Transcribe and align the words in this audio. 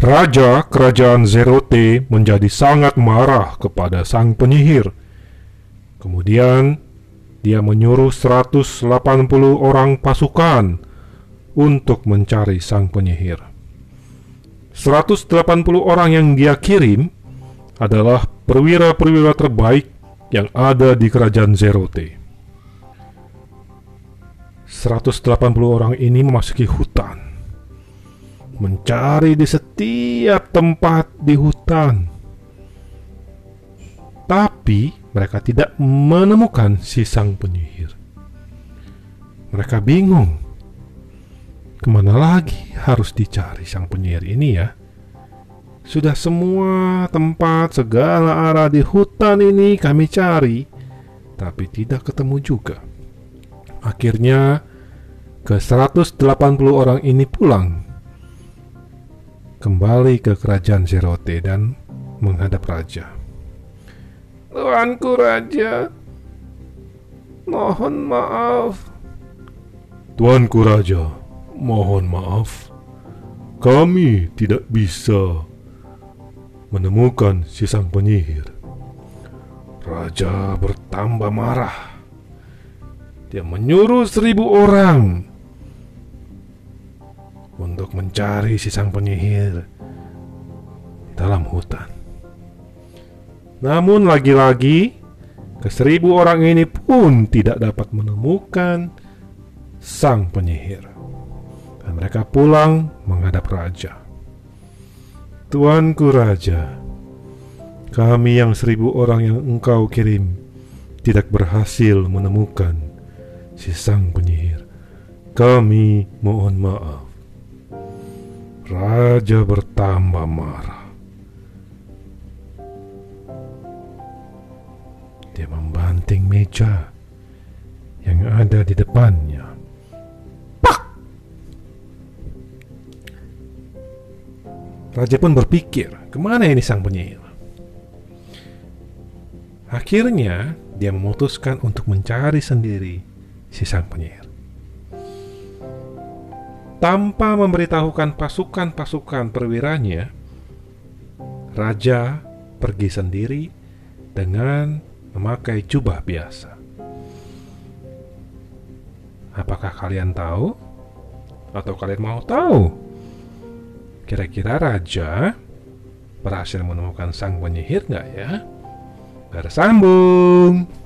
Raja 0.00 0.64
kerajaan 0.64 1.28
Zerote 1.28 2.08
menjadi 2.08 2.48
sangat 2.48 2.96
marah 2.96 3.60
kepada 3.60 4.00
sang 4.00 4.32
penyihir. 4.32 4.88
Kemudian, 6.00 6.80
dia 7.44 7.60
menyuruh 7.60 8.08
180 8.08 8.88
orang 9.60 10.00
pasukan 10.00 10.80
untuk 11.52 12.08
mencari 12.08 12.64
sang 12.64 12.88
penyihir. 12.88 13.44
180 14.72 15.28
orang 15.84 16.16
yang 16.16 16.26
dia 16.32 16.56
kirim 16.56 17.12
adalah 17.76 18.24
perwira-perwira 18.24 19.36
terbaik 19.36 19.84
yang 20.32 20.48
ada 20.56 20.96
di 20.96 21.12
kerajaan 21.12 21.52
Zerote. 21.52 22.16
180 24.64 25.28
orang 25.60 25.92
ini 26.00 26.24
memasuki 26.24 26.64
hutan 26.64 27.29
mencari 28.60 29.34
di 29.34 29.48
setiap 29.48 30.52
tempat 30.52 31.16
di 31.16 31.34
hutan. 31.34 31.94
Tapi 34.28 34.80
mereka 35.10 35.42
tidak 35.42 35.74
menemukan 35.80 36.78
si 36.78 37.02
sang 37.02 37.34
penyihir. 37.34 37.90
Mereka 39.50 39.82
bingung. 39.82 40.38
Ke 41.80 41.88
mana 41.88 42.14
lagi 42.14 42.70
harus 42.76 43.10
dicari 43.10 43.66
sang 43.66 43.90
penyihir 43.90 44.22
ini 44.22 44.48
ya? 44.54 44.68
Sudah 45.82 46.14
semua 46.14 47.08
tempat, 47.10 47.82
segala 47.82 48.52
arah 48.52 48.70
di 48.70 48.84
hutan 48.84 49.42
ini 49.42 49.74
kami 49.74 50.06
cari, 50.06 50.62
tapi 51.34 51.66
tidak 51.66 52.12
ketemu 52.12 52.36
juga. 52.38 52.78
Akhirnya, 53.82 54.62
ke 55.42 55.56
180 55.56 56.20
orang 56.70 57.00
ini 57.02 57.24
pulang 57.26 57.89
kembali 59.60 60.24
ke 60.24 60.32
kerajaan 60.40 60.88
Zerote 60.88 61.36
dan 61.44 61.76
menghadap 62.24 62.64
raja. 62.64 63.12
Tuanku 64.50 65.14
raja, 65.20 65.92
mohon 67.44 68.08
maaf. 68.08 68.88
Tuanku 70.16 70.64
raja, 70.64 71.12
mohon 71.52 72.08
maaf. 72.08 72.72
Kami 73.60 74.32
tidak 74.32 74.64
bisa 74.72 75.44
menemukan 76.72 77.44
si 77.44 77.68
sang 77.68 77.92
penyihir. 77.92 78.48
Raja 79.84 80.56
bertambah 80.56 81.28
marah. 81.28 82.00
Dia 83.28 83.44
menyuruh 83.44 84.08
seribu 84.08 84.48
orang 84.50 85.29
untuk 87.60 87.92
mencari 87.92 88.56
si 88.56 88.72
sang 88.72 88.88
penyihir 88.88 89.60
dalam 91.12 91.44
hutan. 91.44 91.86
Namun 93.60 94.08
lagi-lagi, 94.08 94.96
ke 95.60 95.68
seribu 95.68 96.16
orang 96.16 96.40
ini 96.40 96.64
pun 96.64 97.28
tidak 97.28 97.60
dapat 97.60 97.92
menemukan 97.92 98.88
sang 99.76 100.32
penyihir. 100.32 100.88
Dan 101.84 101.92
mereka 101.92 102.24
pulang 102.24 102.88
menghadap 103.04 103.44
raja. 103.52 104.00
Tuanku 105.52 106.08
raja, 106.08 106.80
kami 107.92 108.40
yang 108.40 108.56
seribu 108.56 108.96
orang 108.96 109.20
yang 109.26 109.38
engkau 109.44 109.90
kirim 109.90 110.38
tidak 111.04 111.28
berhasil 111.28 112.00
menemukan 112.08 112.78
si 113.58 113.76
sang 113.76 114.14
penyihir. 114.14 114.64
Kami 115.36 116.08
mohon 116.24 116.56
maaf. 116.56 117.09
Raja 118.70 119.42
bertambah 119.42 120.30
marah. 120.30 120.86
Dia 125.34 125.50
membanting 125.50 126.30
meja 126.30 126.86
yang 128.06 128.22
ada 128.30 128.62
di 128.62 128.70
depannya. 128.78 129.42
Pak! 130.62 130.80
Raja 134.94 135.18
pun 135.18 135.34
berpikir, 135.34 135.90
ke 136.06 136.18
mana 136.22 136.46
ini 136.46 136.62
sang 136.62 136.86
penyihir? 136.86 137.18
Akhirnya, 139.66 140.54
dia 140.78 140.94
memutuskan 140.94 141.58
untuk 141.66 141.90
mencari 141.90 142.38
sendiri 142.38 143.02
si 143.50 143.66
sang 143.66 143.90
penyihir 143.90 144.29
tanpa 146.80 147.36
memberitahukan 147.36 148.16
pasukan-pasukan 148.16 149.28
perwiranya, 149.30 150.08
raja 151.52 152.24
pergi 152.56 152.88
sendiri 152.88 153.42
dengan 154.16 154.80
memakai 155.12 155.68
jubah 155.68 156.00
biasa. 156.00 156.56
Apakah 159.36 159.72
kalian 159.76 160.16
tahu? 160.16 160.56
Atau 161.52 161.76
kalian 161.76 162.02
mau 162.02 162.20
tahu? 162.24 162.72
Kira-kira 164.08 164.56
raja 164.58 165.36
berhasil 166.24 166.64
menemukan 166.64 167.12
sang 167.12 167.38
penyihir 167.38 167.86
nggak 167.86 168.06
ya? 168.16 168.42
Bersambung! 169.30 170.79